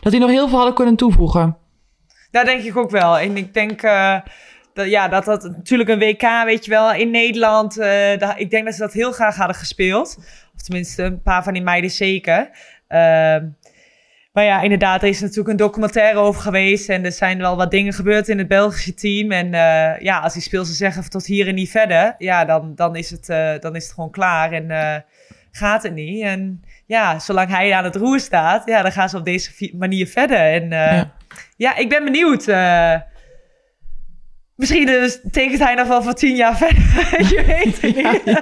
dat 0.01 0.11
die 0.11 0.19
nog 0.19 0.29
heel 0.29 0.47
veel 0.47 0.57
hadden 0.57 0.75
kunnen 0.75 0.95
toevoegen? 0.95 1.57
daar 2.31 2.45
denk 2.45 2.61
ik 2.63 2.77
ook 2.77 2.89
wel. 2.91 3.17
En 3.19 3.37
ik 3.37 3.53
denk 3.53 3.81
dat, 4.73 4.87
ja, 4.89 5.07
dat 5.07 5.25
dat 5.25 5.43
natuurlijk 5.43 5.89
een 5.89 5.99
WK, 5.99 6.43
weet 6.45 6.65
je 6.65 6.71
wel, 6.71 6.93
in 6.93 7.11
Nederland. 7.11 7.75
daar- 7.75 8.39
ik 8.39 8.49
denk 8.49 8.65
dat 8.65 8.73
ze 8.73 8.79
dat 8.81 8.93
heel 8.93 9.11
graag 9.11 9.35
hadden 9.35 9.55
gespeeld. 9.55 10.17
Of 10.55 10.61
tenminste, 10.61 11.03
een 11.03 11.21
paar 11.21 11.43
van 11.43 11.53
die 11.53 11.61
meiden 11.63 11.89
zeker. 11.91 12.49
Maar 14.37 14.45
ja, 14.45 14.61
inderdaad, 14.61 15.01
er 15.01 15.07
is 15.07 15.21
natuurlijk 15.21 15.47
een 15.47 15.55
documentaire 15.55 16.19
over 16.19 16.41
geweest. 16.41 16.89
En 16.89 17.05
er 17.05 17.11
zijn 17.11 17.37
wel 17.37 17.55
wat 17.55 17.71
dingen 17.71 17.93
gebeurd 17.93 18.27
in 18.27 18.37
het 18.37 18.47
Belgische 18.47 18.93
team. 18.93 19.31
En 19.31 19.53
eh, 19.53 20.01
ja, 20.01 20.19
als 20.19 20.33
die 20.33 20.41
speelsters 20.41 20.77
zeggen 20.77 21.09
tot 21.09 21.25
hier 21.25 21.47
en 21.47 21.55
niet 21.55 21.69
verder. 21.69 22.15
Ja, 22.17 22.45
dan, 22.45 22.75
dan, 22.75 22.95
is, 22.95 23.09
het, 23.09 23.29
eh, 23.29 23.59
dan 23.59 23.75
is 23.75 23.83
het 23.83 23.93
gewoon 23.93 24.11
klaar. 24.11 24.51
En 24.51 24.71
eh, 24.71 24.95
gaat 25.51 25.83
het 25.83 25.93
niet. 25.93 26.23
En 26.23 26.63
ja, 26.85 27.19
zolang 27.19 27.49
hij 27.49 27.73
aan 27.73 27.83
het 27.83 27.95
roer 27.95 28.19
staat, 28.19 28.65
ja, 28.65 28.81
dan 28.81 28.91
gaan 28.91 29.09
ze 29.09 29.17
op 29.17 29.25
deze 29.25 29.71
manier 29.73 30.07
verder. 30.07 30.39
En 30.39 30.69
ja. 30.69 31.13
Ja. 31.55 31.75
ik 31.75 31.89
ben 31.89 32.03
benieuwd. 32.03 32.45
misschien 34.55 34.85
dus 34.85 35.19
tekent 35.31 35.63
hij 35.63 35.75
nog 35.75 35.87
wel 35.87 36.03
voor 36.03 36.13
tien 36.13 36.35
jaar 36.35 36.57
verder. 36.57 36.83
Je 37.35 37.43
weet 37.45 37.81
het 37.81 37.95
niet. 37.95 38.37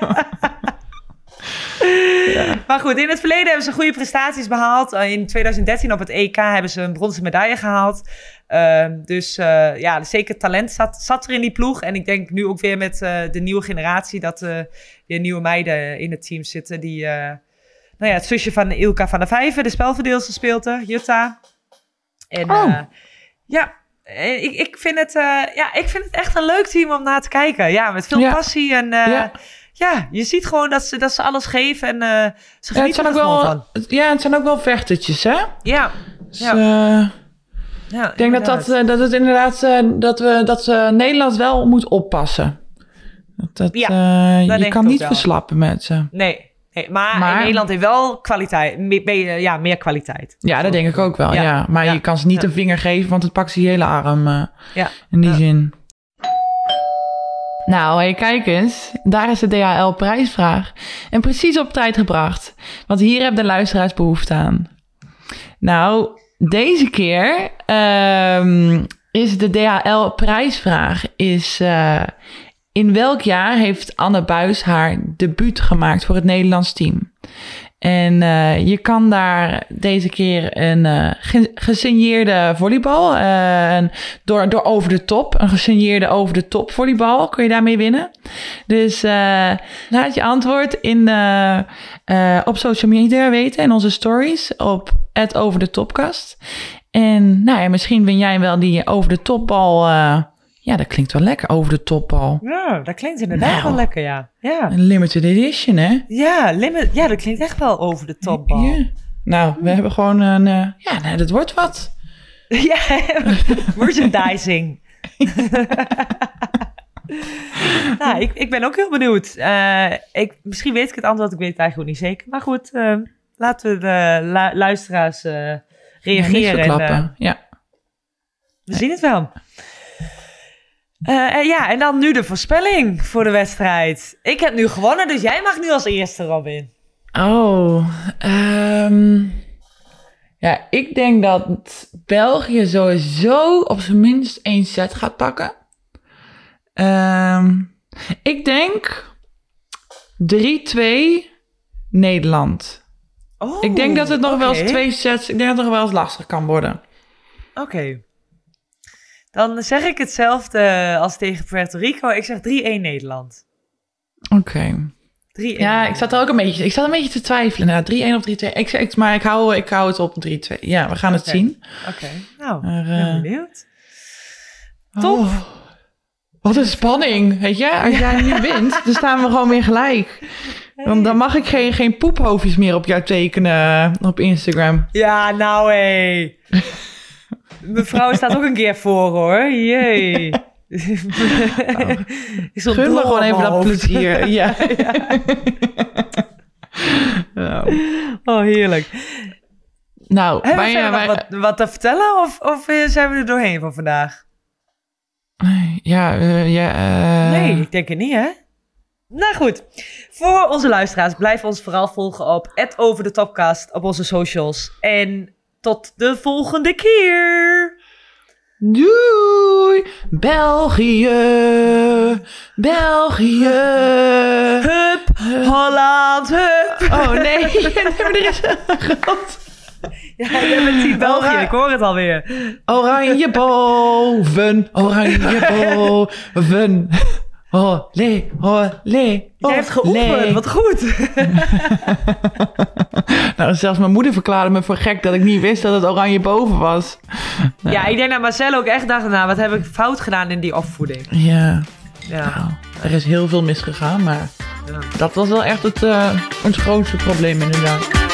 Maar 2.67 2.79
goed, 2.79 2.97
in 2.97 3.09
het 3.09 3.19
verleden 3.19 3.45
hebben 3.45 3.63
ze 3.63 3.71
goede 3.71 3.91
prestaties 3.91 4.47
behaald. 4.47 4.93
Uh, 4.93 5.11
in 5.11 5.27
2013 5.27 5.91
op 5.91 5.99
het 5.99 6.09
EK 6.09 6.35
hebben 6.35 6.71
ze 6.71 6.81
een 6.81 6.93
bronzen 6.93 7.23
medaille 7.23 7.57
gehaald. 7.57 8.09
Uh, 8.49 8.85
dus 9.05 9.37
uh, 9.37 9.79
ja, 9.79 10.03
zeker 10.03 10.37
talent 10.37 10.71
zat, 10.71 10.95
zat, 10.95 11.27
er 11.27 11.33
in 11.33 11.41
die 11.41 11.51
ploeg. 11.51 11.81
En 11.81 11.95
ik 11.95 12.05
denk 12.05 12.29
nu 12.29 12.45
ook 12.45 12.59
weer 12.59 12.77
met 12.77 13.01
uh, 13.01 13.21
de 13.31 13.39
nieuwe 13.39 13.61
generatie 13.61 14.19
dat 14.19 14.41
er 14.41 14.67
weer 15.07 15.19
nieuwe 15.19 15.41
meiden 15.41 15.99
in 15.99 16.11
het 16.11 16.27
team 16.27 16.43
zitten. 16.43 16.79
Die, 16.79 17.03
nou 17.97 18.11
ja, 18.11 18.13
het 18.13 18.25
zusje 18.25 18.51
van 18.51 18.71
Ilka 18.71 19.07
van 19.07 19.19
der 19.19 19.27
Vijven, 19.27 19.63
de 19.63 19.69
spelverdeelster, 19.69 20.33
speelt 20.33 20.65
er, 20.65 20.81
Jutta. 20.83 21.39
En 22.27 22.51
oh. 22.51 22.79
ja, 23.45 23.73
ik, 24.41 24.51
ik, 24.51 24.77
vind 24.77 24.99
het, 24.99 25.11
ja, 25.55 25.73
ik 25.73 25.89
vind 25.89 26.03
het 26.03 26.15
echt 26.15 26.35
een 26.35 26.45
leuk 26.45 26.67
team 26.67 26.91
om 26.91 27.03
naar 27.03 27.21
te 27.21 27.29
kijken. 27.29 27.71
Ja, 27.71 27.91
met 27.91 28.07
veel 28.07 28.19
Ja. 28.19 28.33
passie 28.33 28.75
en... 28.75 28.89
Ja. 28.89 29.31
Ja, 29.77 30.07
je 30.11 30.23
ziet 30.23 30.45
gewoon 30.45 30.69
dat 30.69 30.83
ze, 30.83 30.97
dat 30.97 31.11
ze 31.11 31.23
alles 31.23 31.45
geven 31.45 31.87
en 31.87 31.95
uh, 31.95 32.01
ze 32.01 32.13
Ja, 32.13 32.31
het 32.31 32.67
genieten 32.67 32.93
zijn 32.93 33.05
er 33.05 33.13
ook 33.13 33.19
gewoon 33.19 33.41
wel, 33.43 33.65
van. 33.73 33.83
ja, 33.87 34.09
het 34.09 34.21
zijn 34.21 34.35
ook 34.35 34.43
wel 34.43 34.59
vechtertjes, 34.59 35.23
hè? 35.23 35.35
Ja, 35.61 35.91
Dus, 36.29 36.39
Ja. 36.39 36.51
eh, 36.51 37.07
ja 37.87 38.11
ik 38.11 38.17
denk 38.17 38.33
dat, 38.33 38.45
dat, 38.45 38.69
eh, 38.69 38.85
dat 38.87 38.99
het 38.99 39.13
inderdaad, 39.13 39.63
eh, 39.63 39.79
dat, 39.95 40.19
we, 40.19 40.41
dat 40.45 40.63
ze 40.63 40.89
Nederland 40.93 41.35
wel 41.35 41.67
moet 41.67 41.87
oppassen. 41.89 42.59
Dat, 43.35 43.49
dat, 43.57 43.69
Ja, 43.77 43.87
eh, 43.89 44.57
je 44.57 44.67
kan 44.67 44.85
niet 44.85 44.99
wel. 44.99 45.07
verslappen 45.07 45.57
met 45.57 45.83
ze. 45.83 46.07
Nee, 46.11 46.51
nee 46.71 46.91
maar, 46.91 47.19
Maar- 47.19 47.39
Nederland 47.39 47.69
heeft 47.69 47.81
wel 47.81 48.17
kwaliteit, 48.21 48.77
me- 48.79 49.01
me- 49.05 49.13
ja, 49.13 49.57
meer 49.57 49.77
kwaliteit. 49.77 50.35
Ja, 50.39 50.61
dat 50.61 50.71
denk 50.71 50.87
ik 50.87 50.97
ook 50.97 51.17
wel, 51.17 51.33
Ja. 51.33 51.65
Maar 51.69 51.93
je 51.93 51.99
kan 52.01 52.17
ze 52.17 52.27
niet 52.27 52.43
een 52.43 52.51
vinger 52.51 52.77
geven, 52.77 53.09
want 53.09 53.23
het 53.23 53.31
pakt 53.31 53.51
ze 53.51 53.61
je 53.61 53.67
hele 53.67 53.85
arm 53.85 54.27
eh, 54.27 54.43
Ja. 54.73 54.89
in 55.09 55.21
die 55.21 55.33
zin. 55.33 55.73
Nou, 57.65 57.99
hey, 57.99 58.13
kijk 58.13 58.45
eens. 58.45 58.91
Daar 59.03 59.31
is 59.31 59.39
de 59.39 59.47
DHL-prijsvraag. 59.47 60.73
En 61.09 61.21
precies 61.21 61.59
op 61.59 61.73
tijd 61.73 61.97
gebracht. 61.97 62.55
Want 62.87 62.99
hier 62.99 63.21
hebben 63.21 63.41
de 63.41 63.49
luisteraars 63.49 63.93
behoefte 63.93 64.33
aan. 64.33 64.67
Nou, 65.59 66.09
deze 66.37 66.89
keer 66.89 67.51
ehm, 67.65 68.83
is 69.11 69.37
de 69.37 69.49
DHL-prijsvraag... 69.49 71.03
is 71.15 71.59
eh, 71.59 72.03
in 72.71 72.93
welk 72.93 73.21
jaar 73.21 73.57
heeft 73.57 73.95
Anne 73.95 74.23
Buis 74.23 74.63
haar 74.63 74.97
debuut 75.03 75.59
gemaakt 75.59 76.05
voor 76.05 76.15
het 76.15 76.23
Nederlands 76.23 76.73
team? 76.73 77.11
En 77.85 78.21
eh, 78.21 78.67
je 78.67 78.77
kan 78.77 79.09
daar 79.09 79.63
deze 79.69 80.09
keer 80.09 80.57
een 80.57 81.13
ge- 81.19 81.51
gesigneerde 81.55 82.53
volleybal, 82.55 83.17
een- 83.17 83.91
door, 84.23 84.49
door 84.49 84.63
over 84.63 84.89
de 84.89 85.05
top, 85.05 85.35
een 85.41 85.49
gesigneerde 85.49 86.07
over 86.07 86.33
de 86.33 86.47
top 86.47 86.71
volleybal, 86.71 87.29
kun 87.29 87.43
je 87.43 87.49
daarmee 87.49 87.77
winnen. 87.77 88.11
Dus 88.67 89.01
laat 89.89 90.13
je 90.13 90.23
antwoord 90.23 90.73
in, 90.73 91.09
op 92.45 92.57
social 92.57 92.91
media 92.91 93.29
weten, 93.29 93.63
in 93.63 93.71
onze 93.71 93.91
stories, 93.91 94.55
op 94.55 94.91
het 95.13 95.37
over 95.37 95.59
de 95.59 95.69
topkast. 95.69 96.37
En 96.91 97.43
nou 97.43 97.61
ja, 97.61 97.69
misschien 97.69 98.05
win 98.05 98.17
jij 98.17 98.39
wel 98.39 98.59
die 98.59 98.87
over 98.87 99.09
de 99.09 99.21
topbal. 99.21 99.87
Ja, 100.65 100.75
dat 100.75 100.87
klinkt 100.87 101.11
wel 101.13 101.21
lekker, 101.21 101.49
over 101.49 101.69
de 101.69 101.83
topbal. 101.83 102.39
Ja, 102.41 102.79
dat 102.79 102.95
klinkt 102.95 103.21
inderdaad 103.21 103.51
Nou. 103.51 103.63
wel 103.63 103.73
lekker, 103.75 104.01
ja. 104.01 104.29
Ja, 104.39 104.71
Een 104.71 104.81
limited 104.81 105.23
edition, 105.23 105.77
hè? 105.77 105.99
ja, 106.07 106.51
limit, 106.51 106.89
ja, 106.93 107.07
dat 107.07 107.21
klinkt 107.21 107.41
echt 107.41 107.57
wel 107.57 107.79
over 107.79 108.07
de 108.07 108.17
topbal. 108.17 108.63
Ja. 108.63 108.85
Nou, 109.23 109.53
we 109.61 109.69
hebben 109.69 109.91
gewoon 109.91 110.19
een. 110.19 110.47
eh, 110.47 110.67
ja, 110.77 110.99
nou, 111.01 111.17
dat 111.17 111.29
wordt 111.29 111.53
wat. 111.53 111.93
Ja, 112.47 112.77
merchandising. 113.77 114.79
nou, 117.99 118.19
ik, 118.19 118.31
ik 118.33 118.49
ben 118.49 118.63
ook 118.63 118.75
heel 118.75 118.89
benieuwd. 118.89 119.35
Eh, 119.35 119.91
ik, 120.11 120.37
misschien 120.43 120.73
weet 120.73 120.89
ik 120.89 120.95
het 120.95 121.03
antwoord, 121.03 121.31
ik 121.31 121.39
weet 121.39 121.49
het 121.49 121.57
eigenlijk 121.59 121.89
ook 121.89 121.95
niet 121.95 122.05
zeker. 122.09 122.27
Maar 122.29 122.41
goed, 122.41 122.71
eh, 122.71 122.95
laten 123.37 123.71
we 123.71 123.77
de 123.77 124.19
lu- 124.23 124.57
luisteraars 124.57 125.23
eh, 125.23 125.33
Ja, 125.33 125.61
reageren. 126.01 126.79
en, 126.79 127.13
ja. 127.17 127.39
we 128.63 128.73
zien 128.75 128.89
het 128.89 128.99
wel. 128.99 129.31
Eh, 131.01 131.35
en 131.35 131.47
ja, 131.47 131.69
en 131.69 131.79
dan 131.79 131.99
nu 131.99 132.13
de 132.13 132.23
voorspelling 132.23 133.05
voor 133.05 133.23
de 133.23 133.29
wedstrijd. 133.29 134.19
Ik 134.21 134.39
heb 134.39 134.53
nu 134.53 134.67
gewonnen, 134.67 135.07
dus 135.07 135.21
jij 135.21 135.41
mag 135.41 135.59
nu 135.59 135.71
als 135.71 135.85
eerste, 135.85 136.25
Robin. 136.25 136.73
Oh. 137.19 137.87
ehm, 138.17 139.23
ja, 140.37 140.67
ik 140.69 140.95
denk 140.95 141.23
dat 141.23 141.89
België 142.05 142.65
sowieso 142.65 143.59
op 143.59 143.79
zijn 143.79 143.99
minst 143.99 144.37
één 144.37 144.65
set 144.65 144.93
gaat 144.93 145.17
pakken. 145.17 145.53
Ehm, 146.73 147.61
ik 148.23 148.45
denk 148.45 149.13
3-2 150.17 151.29
Nederland. 151.89 152.83
Oh, 153.37 153.63
ik 153.63 153.75
denk 153.75 153.95
dat 153.95 154.09
het 154.09 154.21
nog 154.21 154.37
wel 154.37 154.53
eens 154.53 154.69
twee 154.71 154.91
sets. 154.91 155.29
Ik 155.29 155.37
denk 155.37 155.49
dat 155.49 155.57
het 155.57 155.65
nog 155.65 155.75
wel 155.75 155.83
eens 155.83 155.93
lastig 155.93 156.25
kan 156.25 156.45
worden. 156.45 156.81
Oké. 157.53 158.01
Dan 159.35 159.63
zeg 159.63 159.83
ik 159.83 159.97
hetzelfde 159.97 160.97
als 161.01 161.17
tegen 161.17 161.45
Puerto 161.45 161.77
Rico. 161.77 162.09
Ik 162.09 162.23
zeg 162.23 162.37
3-1 162.37 162.41
Nederland. 162.81 163.45
Oké. 164.35 164.89
3-1. 165.41 165.41
Ja, 165.57 165.87
ik 165.87 165.95
zat 165.95 166.13
er 166.13 166.19
ook 166.19 166.29
een 166.29 166.35
beetje, 166.35 166.65
ik 166.65 166.71
zat 166.71 166.85
een 166.85 166.91
beetje 166.91 167.09
te 167.09 167.21
twijfelen. 167.21 167.67
Nou, 167.67 167.83
3-1 167.83 168.15
of 168.15 168.23
3-2. 168.23 168.53
Ik, 168.53 168.69
zeg- 168.69 168.81
ik, 168.81 168.95
maar 168.95 169.13
ik 169.15 169.21
hou, 169.21 169.55
ik 169.55 169.69
hou 169.69 169.87
het 169.87 169.99
op 169.99 170.15
3-2. 170.27 170.59
Ja, 170.59 170.89
we 170.89 170.95
gaan 170.95 171.13
het 171.13 171.25
zien. 171.25 171.63
Oké, 171.89 172.07
nou, 172.37 172.65
Maar, 172.65 172.83
ben 172.83 173.07
eh, 173.15 173.21
benieuwd. 173.21 173.65
Top. 174.99 175.17
Oh, 175.17 175.35
wat 176.41 176.55
een 176.55 176.65
spanning, 176.65 177.39
weet 177.39 177.57
je? 177.57 177.71
Als 177.71 177.97
jij 177.97 178.21
nu 178.21 178.41
wint, 178.51 178.81
dan 178.85 178.93
staan 178.93 179.19
we 179.21 179.25
gewoon 179.25 179.49
weer 179.49 179.63
gelijk. 179.63 180.19
Dan, 180.75 181.03
dan 181.03 181.17
mag 181.17 181.35
ik 181.35 181.45
geen, 181.45 181.73
geen 181.73 181.97
poephoofdjes 181.97 182.55
meer 182.57 182.75
op 182.75 182.85
jou 182.85 183.03
tekenen 183.03 183.93
eh, 184.01 184.07
op 184.07 184.19
Instagram. 184.19 184.85
Ja, 184.91 185.31
nou 185.31 185.71
hé. 185.73 186.35
Mevrouw 187.67 188.13
staat 188.13 188.35
ook 188.35 188.43
een 188.43 188.53
keer 188.53 188.75
voor 188.75 189.09
hoor. 189.09 189.51
Jee. 189.51 190.27
Ik 192.53 192.61
Gun 192.61 192.93
me 192.93 192.99
gewoon 192.99 193.21
even 193.21 193.41
dat 193.41 193.59
plezier. 193.63 194.27
Ja. 194.37 194.55
Nou, 197.33 197.79
Oh, 198.23 198.39
heerlijk. 198.41 198.89
nou 199.95 200.39
Hebben 200.41 200.63
wij, 200.63 200.71
verder 200.71 200.91
wij- 200.91 201.05
nog 201.07 201.15
wat, 201.15 201.39
wat 201.41 201.57
te 201.57 201.67
vertellen 201.67 202.21
of, 202.21 202.39
of 202.39 202.67
eh, 202.67 202.87
zijn 202.87 203.09
we 203.09 203.15
er 203.15 203.25
doorheen 203.25 203.59
van 203.59 203.73
vandaag? 203.73 204.23
ja, 205.81 206.17
eh, 206.17 206.53
ja 206.53 206.73
eh, 206.73 207.31
Nee, 207.31 207.61
ik 207.61 207.71
denk 207.71 207.87
het 207.87 207.97
niet, 207.97 208.13
hè? 208.13 208.27
Nou 209.07 209.35
goed, 209.35 209.63
voor 210.11 210.47
onze 210.49 210.67
luisteraars, 210.69 211.13
blijf 211.13 211.43
ons 211.43 211.61
vooral 211.61 211.87
volgen 211.87 212.25
op 212.25 212.51
over 212.75 213.03
de 213.03 213.11
Topcast 213.11 213.73
op 213.73 213.83
onze 213.83 214.03
socials. 214.03 214.71
En 214.79 215.34
tot 215.65 215.93
de 215.95 216.15
volgende 216.21 216.73
keer! 216.73 217.73
Doei! 218.57 219.85
België! 220.09 221.09
België! 222.55 223.47
Hup, 224.61 225.17
Holland, 225.45 226.29
hup! 226.29 226.91
Oh 226.91 227.11
nee, 227.11 227.41
maar 227.97 228.11
er 228.11 228.27
is 228.27 228.41
een 228.43 228.79
groot 228.79 229.39
Ja, 230.17 230.29
bent 230.29 230.81
team 230.81 230.97
België, 230.97 231.37
ik 231.37 231.49
hoor 231.49 231.71
het 231.71 231.81
alweer. 231.81 232.23
oranje 232.65 233.31
boven, 233.31 234.69
oranje 234.71 235.47
boven. 236.33 236.89
Olé, 237.51 238.23
olé, 238.41 239.23
Jij 239.37 239.53
hebt 239.53 239.69
geoefend, 239.69 240.31
wat 240.31 240.49
goed. 240.49 240.83
Nou, 243.37 243.53
zelfs 243.53 243.79
mijn 243.79 243.91
moeder 243.91 244.13
verklaarde 244.13 244.49
me 244.49 244.61
voor 244.63 244.77
gek 244.77 245.03
dat 245.03 245.13
ik 245.13 245.23
niet 245.23 245.41
wist 245.41 245.61
dat 245.61 245.73
het 245.73 245.91
oranje 245.91 246.19
boven 246.19 246.57
was. 246.57 246.97
Ja, 247.61 247.85
ik 247.85 247.97
denk 247.97 248.11
dat 248.11 248.21
Marcel 248.21 248.53
ook 248.53 248.65
echt 248.65 248.87
dacht, 248.87 249.09
nou, 249.09 249.27
wat 249.27 249.37
heb 249.37 249.53
ik 249.53 249.65
fout 249.65 250.01
gedaan 250.01 250.31
in 250.31 250.39
die 250.39 250.55
opvoeding? 250.55 251.07
Ja, 251.09 251.61
Ja, 251.99 252.33
nou, 252.35 252.49
er 252.81 252.91
is 252.91 253.05
heel 253.05 253.27
veel 253.27 253.43
misgegaan, 253.43 254.03
maar 254.03 254.29
ja. 254.65 254.79
dat 254.97 255.13
was 255.13 255.29
wel 255.29 255.43
echt 255.43 255.63
het, 255.63 255.83
eh, 255.83 256.09
het 256.43 256.55
grootste 256.55 256.95
probleem 256.95 257.41
inderdaad. 257.41 258.04